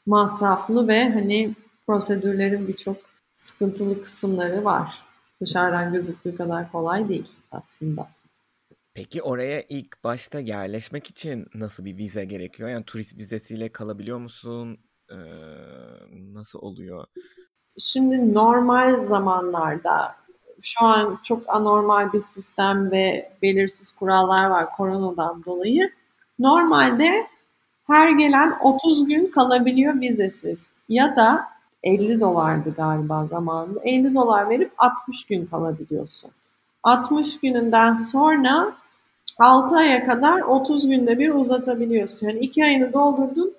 [0.06, 1.54] masraflı ve hani
[1.86, 2.96] prosedürlerin birçok
[3.34, 5.02] sıkıntılı kısımları var.
[5.40, 8.08] Dışarıdan gözüktüğü kadar kolay değil aslında.
[8.94, 12.68] Peki oraya ilk başta yerleşmek için nasıl bir vize gerekiyor?
[12.68, 14.78] Yani turist vizesiyle kalabiliyor musun?
[15.10, 15.16] Ee,
[16.12, 17.06] nasıl oluyor?
[17.78, 20.14] Şimdi normal zamanlarda
[20.62, 25.90] şu an çok anormal bir sistem ve belirsiz kurallar var koronadan dolayı.
[26.38, 27.26] Normalde
[27.86, 31.48] her gelen 30 gün kalabiliyor vizesiz ya da
[31.82, 33.80] 50 dolardı galiba zamanında.
[33.84, 36.30] 50 dolar verip 60 gün kalabiliyorsun.
[36.82, 38.72] 60 gününden sonra
[39.38, 42.26] 6 aya kadar 30 günde bir uzatabiliyorsun.
[42.26, 43.54] Yani 2 ayını doldurdun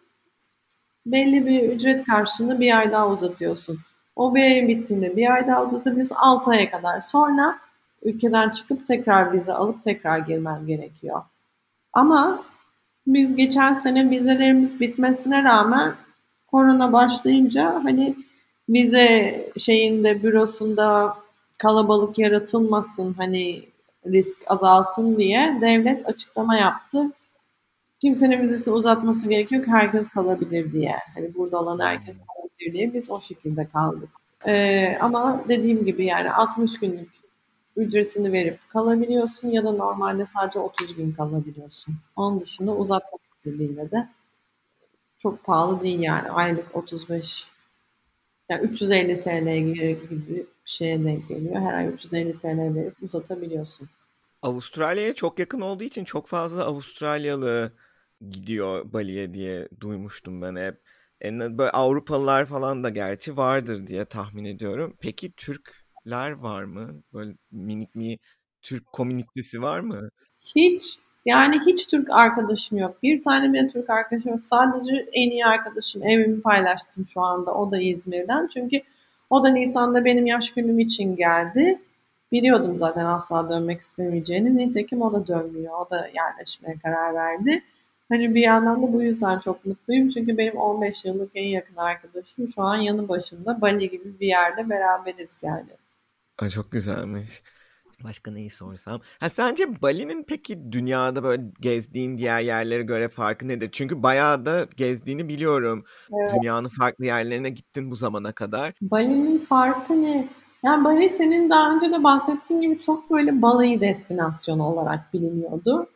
[1.06, 3.80] belli bir ücret karşılığında bir ay daha uzatıyorsun.
[4.16, 7.00] O bir ayın bittiğinde bir ay daha uzatabiliyorsun 6 aya kadar.
[7.00, 7.60] Sonra
[8.04, 11.22] ülkeden çıkıp tekrar vize alıp tekrar girmen gerekiyor.
[11.94, 12.40] Ama
[13.08, 15.94] biz geçen sene vizelerimiz bitmesine rağmen
[16.48, 18.16] korona başlayınca hani
[18.70, 21.18] vize şeyinde bürosunda
[21.58, 23.62] kalabalık yaratılmasın hani
[24.06, 27.12] risk azalsın diye devlet açıklama yaptı.
[28.02, 30.96] Kimsenin vizesi uzatması gerekiyor ki herkes kalabilir diye.
[31.16, 34.10] Hani burada olan herkes kalabilir diye biz o şekilde kaldık.
[34.48, 37.17] Ee, ama dediğim gibi yani 60 günlük
[37.78, 41.96] ücretini verip kalabiliyorsun ya da normalde sadece 30 gün kalabiliyorsun.
[42.16, 44.08] Onun dışında uzatmak istediğinde de
[45.18, 47.48] çok pahalı değil yani aylık 35
[48.50, 49.98] yani 350 TL gibi
[50.30, 51.62] bir şeye denk geliyor.
[51.62, 53.90] Her ay 350 TL verip uzatabiliyorsun.
[54.42, 57.72] Avustralya'ya çok yakın olduğu için çok fazla Avustralyalı
[58.30, 60.76] gidiyor Bali'ye diye duymuştum ben hep.
[61.22, 64.98] En, böyle Avrupalılar falan da gerçi vardır diye tahmin ediyorum.
[65.00, 65.32] Peki
[66.08, 66.90] Türkler var mı?
[67.14, 68.20] Böyle minik bir
[68.62, 70.10] Türk komünitesi var mı?
[70.56, 73.04] Hiç yani hiç Türk arkadaşım yok.
[73.04, 74.44] Bir tane bile Türk arkadaşım yok.
[74.44, 77.54] Sadece en iyi arkadaşım evimi paylaştım şu anda.
[77.54, 78.50] O da İzmir'den.
[78.54, 78.82] Çünkü
[79.30, 81.80] o da Nisan'da benim yaş günüm için geldi.
[82.32, 84.58] Biliyordum zaten asla dönmek istemeyeceğini.
[84.58, 85.74] Nitekim o da dönmüyor.
[85.80, 87.64] O da yerleşmeye karar verdi.
[88.10, 90.10] Hani bir yandan da bu yüzden çok mutluyum.
[90.10, 94.70] Çünkü benim 15 yıllık en yakın arkadaşım şu an yanı başında Bali gibi bir yerde
[94.70, 95.77] beraberiz yani.
[96.42, 97.44] Ay çok güzelmiş.
[98.04, 99.02] Başka neyi sorsam?
[99.20, 103.70] Ha, sence Bali'nin peki dünyada böyle gezdiğin diğer yerlere göre farkı nedir?
[103.72, 105.86] Çünkü bayağı da gezdiğini biliyorum.
[106.22, 106.32] Evet.
[106.36, 108.74] Dünyanın farklı yerlerine gittin bu zamana kadar.
[108.82, 110.28] Bali'nin farkı ne?
[110.64, 115.88] Yani Bali senin daha önce de bahsettiğin gibi çok böyle balayı destinasyonu olarak biliniyordu.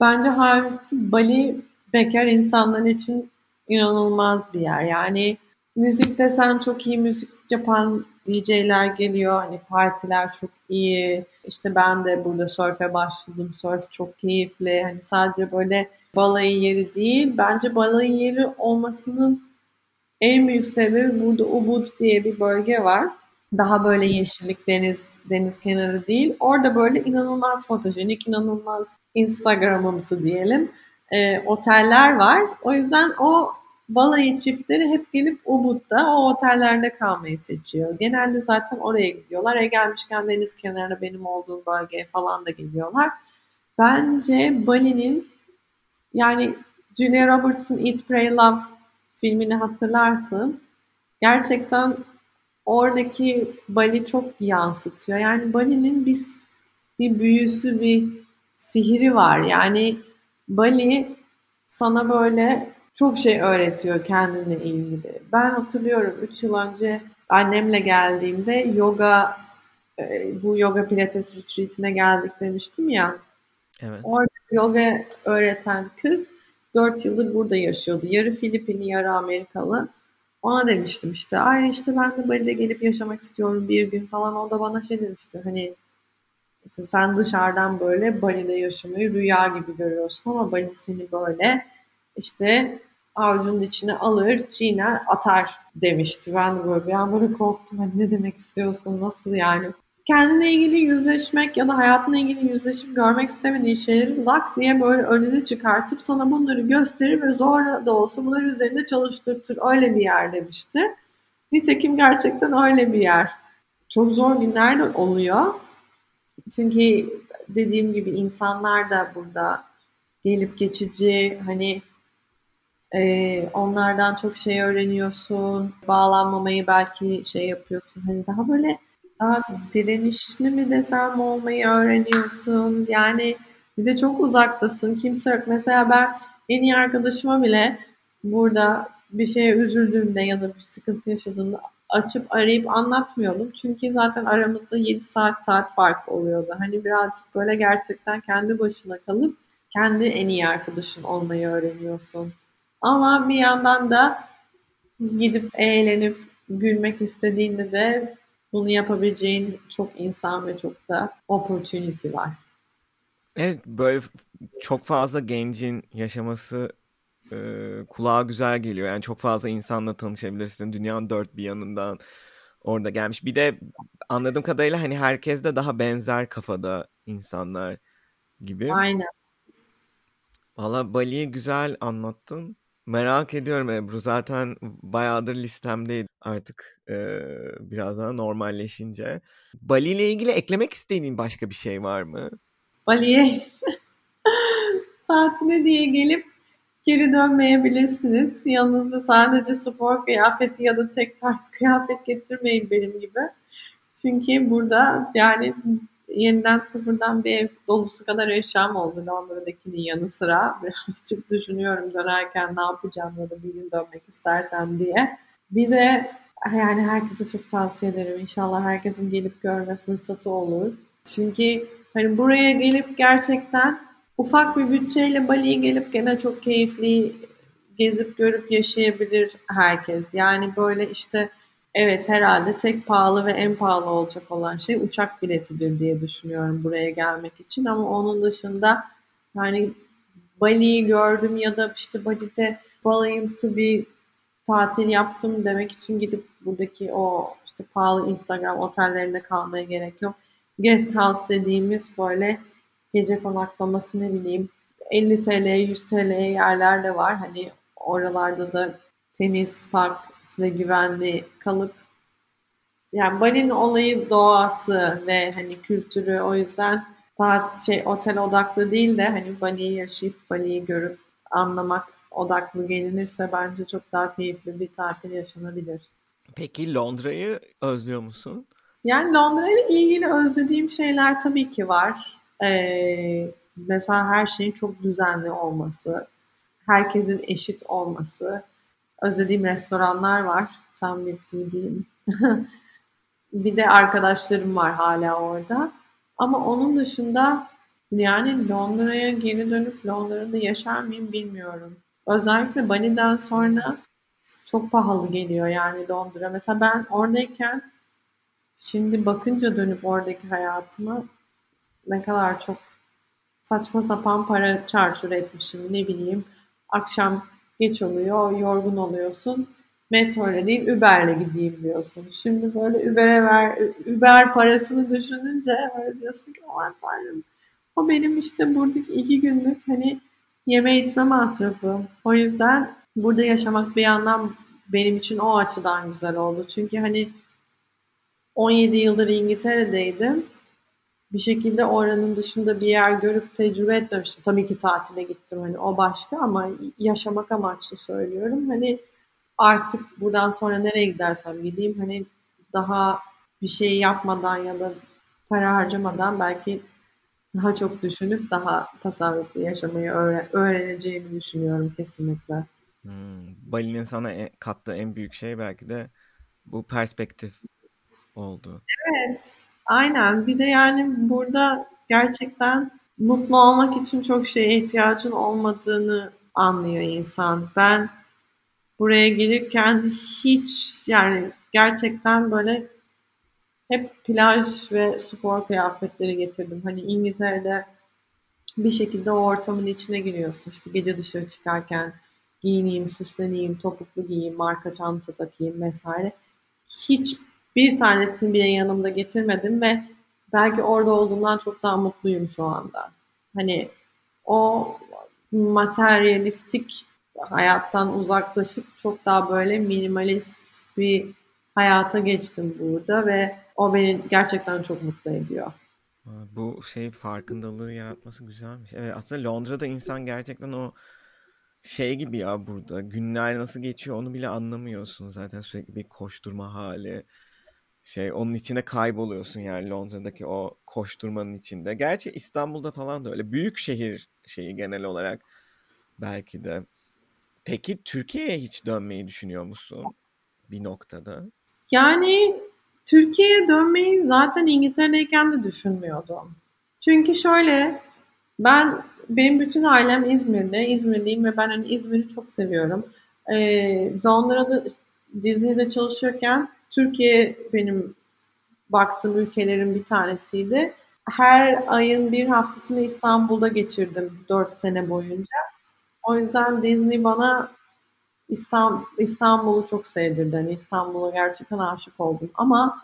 [0.00, 1.60] Bence halbuki Bali
[1.92, 3.30] bekar insanlar için
[3.68, 4.82] inanılmaz bir yer.
[4.82, 5.36] Yani
[5.76, 9.42] müzik desen çok iyi müzik yapan DJ'ler geliyor.
[9.42, 11.24] Hani partiler çok iyi.
[11.44, 13.54] İşte ben de burada surf'e başladım.
[13.60, 14.82] Surf çok keyifli.
[14.82, 17.32] Hani sadece böyle balayı yeri değil.
[17.38, 19.42] Bence balayı yeri olmasının
[20.20, 23.08] en büyük sebebi burada Ubud diye bir bölge var.
[23.56, 26.34] Daha böyle yeşillik deniz deniz kenarı değil.
[26.40, 30.70] Orada böyle inanılmaz fotojenik, inanılmaz Instagram'ımsı diyelim
[31.10, 32.42] e, oteller var.
[32.62, 33.52] O yüzden o
[33.94, 37.96] balayı çiftleri hep gelip Ubud'da o otellerde kalmayı seçiyor.
[37.98, 39.56] Genelde zaten oraya gidiyorlar.
[39.56, 43.10] E gelmişken deniz kenarına benim olduğum bölgeye falan da geliyorlar.
[43.78, 45.28] Bence Bali'nin
[46.14, 46.54] yani
[46.98, 48.60] Julia Roberts'ın Eat, Pray, Love
[49.20, 50.60] filmini hatırlarsın.
[51.22, 51.94] Gerçekten
[52.64, 55.18] oradaki Bali çok yansıtıyor.
[55.18, 56.18] Yani Bali'nin bir,
[56.98, 58.08] bir büyüsü, bir
[58.56, 59.40] sihiri var.
[59.40, 59.96] Yani
[60.48, 61.08] Bali
[61.66, 62.68] sana böyle
[63.00, 65.12] çok şey öğretiyor kendine ilgili.
[65.32, 69.36] Ben hatırlıyorum 3 yıl önce annemle geldiğimde yoga
[69.98, 73.16] e, bu yoga pilates retreatine geldik demiştim ya.
[73.82, 74.00] Evet.
[74.02, 76.30] Orada yoga öğreten kız
[76.74, 78.06] 4 yıldır burada yaşıyordu.
[78.10, 79.88] Yarı Filipinli, yarı Amerikalı.
[80.42, 84.36] Ona demiştim işte ay işte ben de Bali'de gelip yaşamak istiyorum bir gün falan.
[84.36, 85.74] O da bana şey demişti hani
[86.66, 91.66] İşte sen dışarıdan böyle Bali'de yaşamayı rüya gibi görüyorsun ama Bali seni böyle
[92.16, 92.78] işte
[93.14, 96.34] avucunun içine alır, çiğner, atar demişti.
[96.34, 97.78] Ben de böyle bir an böyle korktum.
[97.78, 99.66] Hani ne demek istiyorsun, nasıl yani?
[100.06, 105.44] Kendine ilgili yüzleşmek ya da hayatına ilgili yüzleşip görmek istemediği şeyleri lak diye böyle önüne
[105.44, 109.58] çıkartıp sana bunları gösterir ve zorla da olsa bunları üzerinde çalıştırtır.
[109.70, 110.80] Öyle bir yer demişti.
[111.52, 113.30] Nitekim gerçekten öyle bir yer.
[113.88, 115.54] Çok zor günler de oluyor.
[116.56, 117.06] Çünkü
[117.48, 119.64] dediğim gibi insanlar da burada
[120.24, 121.82] gelip geçici hani
[122.94, 125.72] e, onlardan çok şey öğreniyorsun.
[125.88, 128.02] Bağlanmamayı belki şey yapıyorsun.
[128.06, 128.78] Hani daha böyle
[129.20, 129.40] daha
[129.74, 132.86] direnişli mi desem olmayı öğreniyorsun.
[132.88, 133.36] Yani
[133.78, 134.94] bir de çok uzaktasın.
[134.94, 135.42] Kimse yok.
[135.46, 136.10] Mesela ben
[136.48, 137.78] en iyi arkadaşıma bile
[138.24, 143.50] burada bir şeye üzüldüğümde ya da bir sıkıntı yaşadığımda açıp arayıp anlatmıyordum.
[143.50, 146.54] Çünkü zaten aramızda 7 saat saat fark oluyordu.
[146.58, 149.36] Hani birazcık böyle gerçekten kendi başına kalıp
[149.72, 152.32] kendi en iyi arkadaşın olmayı öğreniyorsun.
[152.80, 154.24] Ama bir yandan da
[155.18, 156.16] gidip eğlenip
[156.48, 158.14] gülmek istediğinde de
[158.52, 162.30] bunu yapabileceğin çok insan ve çok da opportunity var.
[163.36, 164.00] Evet böyle
[164.60, 166.72] çok fazla gencin yaşaması
[167.32, 167.36] e,
[167.88, 168.88] kulağa güzel geliyor.
[168.88, 170.72] Yani çok fazla insanla tanışabilirsin.
[170.72, 171.98] Dünyanın dört bir yanından
[172.60, 173.24] orada gelmiş.
[173.24, 173.60] Bir de
[174.08, 177.76] anladığım kadarıyla hani herkes de daha benzer kafada insanlar
[178.44, 178.72] gibi.
[178.72, 179.08] Aynen.
[180.56, 182.56] Valla Bali'yi güzel anlattın.
[182.90, 184.00] Merak ediyorum Ebru.
[184.00, 187.18] Zaten bayağıdır listemdeydi artık e,
[187.60, 189.20] biraz daha normalleşince.
[189.62, 192.30] Bali ile ilgili eklemek istediğin başka bir şey var mı?
[192.86, 193.46] Bali'ye
[195.06, 196.24] tatile diye gelip
[196.86, 198.40] geri dönmeyebilirsiniz.
[198.44, 203.20] Yanınızda sadece spor kıyafeti ya da tek tarz kıyafet getirmeyin benim gibi.
[204.02, 205.54] Çünkü burada yani
[206.14, 210.56] yeniden sıfırdan bir ev dolusu kadar eşyam oldu Londra'dakinin yanı sıra.
[210.62, 215.18] Birazcık düşünüyorum dönerken ne yapacağım ya da bir gün dönmek istersem diye.
[215.50, 216.10] Bir de
[216.56, 218.20] yani herkese çok tavsiye ederim.
[218.20, 220.72] İnşallah herkesin gelip görme fırsatı olur.
[221.04, 223.78] Çünkü hani buraya gelip gerçekten
[224.18, 227.12] ufak bir bütçeyle Bali'ye gelip gene çok keyifli
[227.78, 230.14] gezip görüp yaşayabilir herkes.
[230.14, 231.30] Yani böyle işte
[231.74, 236.90] Evet herhalde tek pahalı ve en pahalı olacak olan şey uçak biletidir diye düşünüyorum buraya
[236.90, 237.64] gelmek için.
[237.64, 238.84] Ama onun dışında
[239.34, 239.70] yani
[240.40, 243.86] Bali'yi gördüm ya da işte Bali'de balayımsı bir
[244.46, 250.14] tatil yaptım demek için gidip buradaki o işte pahalı Instagram otellerinde kalmaya gerek yok.
[250.58, 252.38] Guest house dediğimiz böyle
[252.94, 254.48] gece konaklaması ne bileyim
[254.90, 257.14] 50 TL 100 TL yerler de var.
[257.14, 258.74] Hani oralarda da
[259.12, 259.96] tenis, park,
[260.40, 261.72] ve güvenli kalıp
[262.92, 266.84] yani Bali'nin olayı doğası ve hani kültürü o yüzden
[267.18, 270.98] daha şey otel odaklı değil de hani Bali'yi yaşayıp Bali'yi görüp
[271.30, 275.80] anlamak odaklı gelinirse bence çok daha keyifli bir tatil yaşanabilir.
[276.36, 278.46] Peki Londra'yı özlüyor musun?
[278.84, 282.20] Yani Londra ile ilgili özlediğim şeyler tabii ki var.
[282.44, 286.06] Ee, mesela her şeyin çok düzenli olması,
[286.66, 288.42] herkesin eşit olması,
[289.02, 290.44] özlediğim restoranlar var.
[290.80, 291.86] Tam bir diyeyim.
[293.32, 295.72] bir de arkadaşlarım var hala orada.
[296.18, 297.46] Ama onun dışında
[297.90, 301.76] yani Londra'ya geri dönüp Londra'da yaşar mıyım bilmiyorum.
[302.06, 303.76] Özellikle Bali'den sonra
[304.44, 306.28] çok pahalı geliyor yani Londra.
[306.28, 307.62] Mesela ben oradayken
[308.58, 311.04] şimdi bakınca dönüp oradaki hayatıma
[311.86, 312.56] ne kadar çok
[313.42, 316.24] saçma sapan para çarçur etmişim ne bileyim.
[316.68, 317.24] Akşam
[317.60, 319.48] geç oluyor, yorgun oluyorsun.
[319.90, 322.08] Metro ile değil Uber'le gideyim diyorsun.
[322.22, 327.24] Şimdi böyle Uber'e ver, Uber parasını düşününce böyle diyorsun ki aman tanrım.
[327.76, 329.98] O benim işte buradaki iki günlük hani
[330.46, 331.78] yeme içme masrafı.
[332.04, 334.30] O yüzden burada yaşamak bir yandan
[334.72, 336.46] benim için o açıdan güzel oldu.
[336.54, 337.08] Çünkü hani
[338.34, 340.24] 17 yıldır İngiltere'deydim
[341.12, 344.22] bir şekilde oranın dışında bir yer görüp tecrübe etmemiştim.
[344.24, 346.48] Tabii ki tatile gittim hani o başka ama
[346.78, 348.48] yaşamak amaçlı söylüyorum.
[348.48, 348.78] Hani
[349.38, 352.06] artık buradan sonra nereye gidersem gideyim hani
[352.52, 352.98] daha
[353.42, 354.72] bir şey yapmadan ya da
[355.28, 356.60] para harcamadan belki
[357.36, 362.44] daha çok düşünüp daha tasarruflu yaşamayı öğren öğreneceğimi düşünüyorum kesinlikle.
[362.82, 365.90] Hmm, Bali'nin sana e, kattığı en büyük şey belki de
[366.46, 367.40] bu perspektif
[368.14, 368.62] oldu.
[368.94, 369.20] Evet.
[369.70, 370.26] Aynen.
[370.26, 377.48] Bir de yani burada gerçekten mutlu olmak için çok şeye ihtiyacın olmadığını anlıyor insan.
[377.56, 377.88] Ben
[378.78, 379.92] buraya gelirken
[380.24, 382.66] hiç yani gerçekten böyle
[383.68, 386.60] hep plaj ve spor kıyafetleri getirdim.
[386.64, 387.64] Hani İngiltere'de
[388.58, 390.50] bir şekilde o ortamın içine giriyorsun.
[390.50, 391.92] İşte gece dışarı çıkarken
[392.42, 396.12] giyineyim, süsleneyim, topuklu giyeyim, marka çanta takayım vesaire.
[396.88, 397.16] Hiç
[397.56, 399.82] bir tanesini bile yanımda getirmedim ve
[400.32, 402.90] belki orada olduğumdan çok daha mutluyum şu anda.
[403.36, 403.68] Hani
[404.24, 404.68] o
[405.32, 406.86] materyalistik
[407.28, 410.40] hayattan uzaklaşıp çok daha böyle minimalist
[410.76, 411.06] bir
[411.54, 415.52] hayata geçtim burada ve o beni gerçekten çok mutlu ediyor.
[416.04, 418.72] Bu şey farkındalığı yaratması güzelmiş.
[418.72, 420.72] Evet aslında Londra'da insan gerçekten o
[421.62, 427.06] şey gibi ya burada günler nasıl geçiyor onu bile anlamıyorsun zaten sürekli bir koşturma hali
[427.90, 431.74] şey onun içinde kayboluyorsun yani Londra'daki o koşturmanın içinde.
[431.74, 435.20] Gerçi İstanbul'da falan da öyle büyük şehir şeyi genel olarak
[436.00, 436.62] belki de.
[437.44, 439.84] Peki Türkiye'ye hiç dönmeyi düşünüyor musun
[440.50, 441.24] bir noktada?
[441.70, 442.36] Yani
[442.86, 446.36] Türkiye'ye dönmeyi zaten İngiltere'deyken de düşünmüyordum.
[446.80, 447.80] Çünkü şöyle
[448.38, 450.68] ben benim bütün ailem İzmir'de.
[450.68, 452.86] İzmirliyim ve ben hani İzmir'i çok seviyorum.
[453.32, 454.64] Ee, Londra'da
[455.22, 457.94] Disney'de çalışırken Türkiye benim
[458.70, 460.72] baktığım ülkelerin bir tanesiydi.
[461.10, 465.36] Her ayın bir haftasını İstanbul'da geçirdim 4 sene boyunca.
[466.02, 467.50] O yüzden Disney bana
[468.98, 470.36] İstanbul'u çok sevdirdi.
[470.36, 472.30] Yani İstanbul'a gerçekten aşık oldum.
[472.34, 472.82] Ama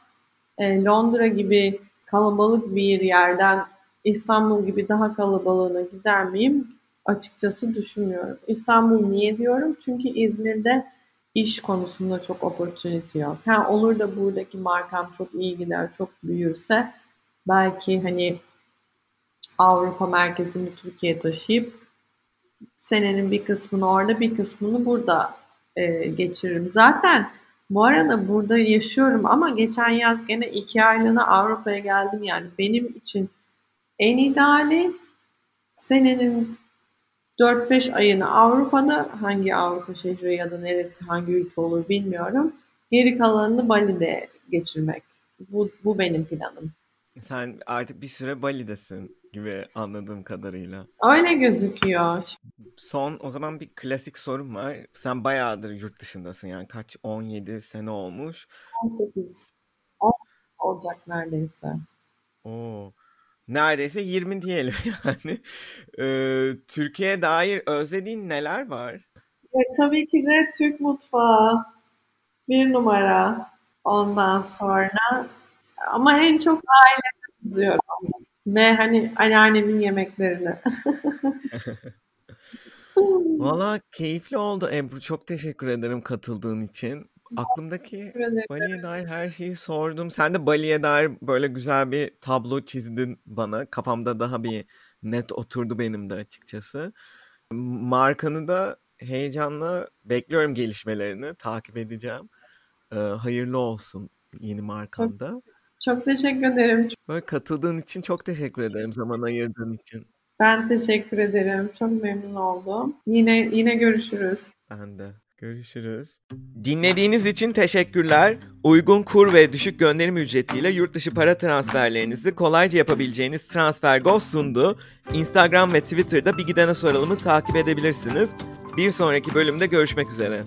[0.58, 3.64] e, Londra gibi kalabalık bir yerden
[4.04, 6.68] İstanbul gibi daha kalabalığına gider miyim?
[7.04, 8.38] Açıkçası düşünmüyorum.
[8.46, 9.76] İstanbul niye diyorum?
[9.84, 10.86] Çünkü İzmir'de
[11.36, 13.36] iş konusunda çok opportunity yok.
[13.44, 16.92] Ha, olur da buradaki markam çok iyi gider, çok büyürse
[17.48, 18.36] belki hani
[19.58, 21.74] Avrupa merkezini Türkiye'ye taşıyıp
[22.78, 25.34] senenin bir kısmını orada bir kısmını burada
[25.76, 26.68] e, geçiririm.
[26.70, 27.30] Zaten
[27.70, 33.30] bu arada burada yaşıyorum ama geçen yaz gene iki aylığına Avrupa'ya geldim yani benim için
[33.98, 34.92] en ideali
[35.76, 36.58] senenin
[37.40, 42.52] 4-5 ayını Avrupa'da hangi Avrupa şehri ya da neresi hangi ülke olur bilmiyorum.
[42.90, 45.02] Geri kalanını Bali'de geçirmek.
[45.50, 46.72] Bu, bu benim planım.
[47.28, 50.86] Sen artık bir süre Bali'desin gibi anladığım kadarıyla.
[51.02, 52.24] Öyle gözüküyor.
[52.76, 54.76] Son o zaman bir klasik sorum var.
[54.94, 58.48] Sen bayağıdır yurt dışındasın yani kaç 17 sene olmuş.
[58.84, 59.52] 18.
[60.00, 60.12] 10
[60.58, 61.66] olacak neredeyse.
[62.44, 62.92] Oo.
[63.48, 64.74] Neredeyse 20 diyelim
[65.04, 65.40] yani.
[65.98, 69.10] Ee, Türkiye'ye dair özlediğin neler var?
[69.54, 71.64] Evet, tabii ki de Türk mutfağı
[72.48, 73.46] bir numara
[73.84, 75.28] ondan sonra
[75.90, 77.80] ama en çok ailemi üzüyorum
[78.46, 80.54] ve hani anneannemin yemeklerini.
[83.38, 85.00] Valla keyifli oldu Ebru.
[85.00, 87.10] Çok teşekkür ederim katıldığın için.
[87.36, 88.12] Aklımdaki
[88.50, 90.10] Bali'ye dair her şeyi sordum.
[90.10, 93.66] Sen de Bali'ye dair böyle güzel bir tablo çizdin bana.
[93.66, 94.64] Kafamda daha bir
[95.02, 96.92] net oturdu benim de açıkçası.
[97.50, 101.34] Markanı da heyecanla bekliyorum gelişmelerini.
[101.34, 102.28] Takip edeceğim.
[102.92, 104.10] Ee, hayırlı olsun
[104.40, 105.28] yeni markanda.
[105.28, 105.42] Çok,
[105.84, 106.88] çok teşekkür ederim.
[107.08, 108.92] Böyle katıldığın için çok teşekkür ederim.
[108.92, 110.06] Zaman ayırdığın için.
[110.40, 111.70] Ben teşekkür ederim.
[111.78, 112.96] Çok memnun oldum.
[113.06, 114.48] Yine yine görüşürüz.
[114.70, 115.25] Ben de.
[115.38, 116.18] Görüşürüz.
[116.64, 118.36] Dinlediğiniz için teşekkürler.
[118.62, 124.78] Uygun kur ve düşük gönderim ücretiyle yurt dışı para transferlerinizi kolayca yapabileceğiniz TransferGo sundu.
[125.12, 128.30] Instagram ve Twitter'da bir gidene soralımı takip edebilirsiniz.
[128.76, 130.44] Bir sonraki bölümde görüşmek üzere.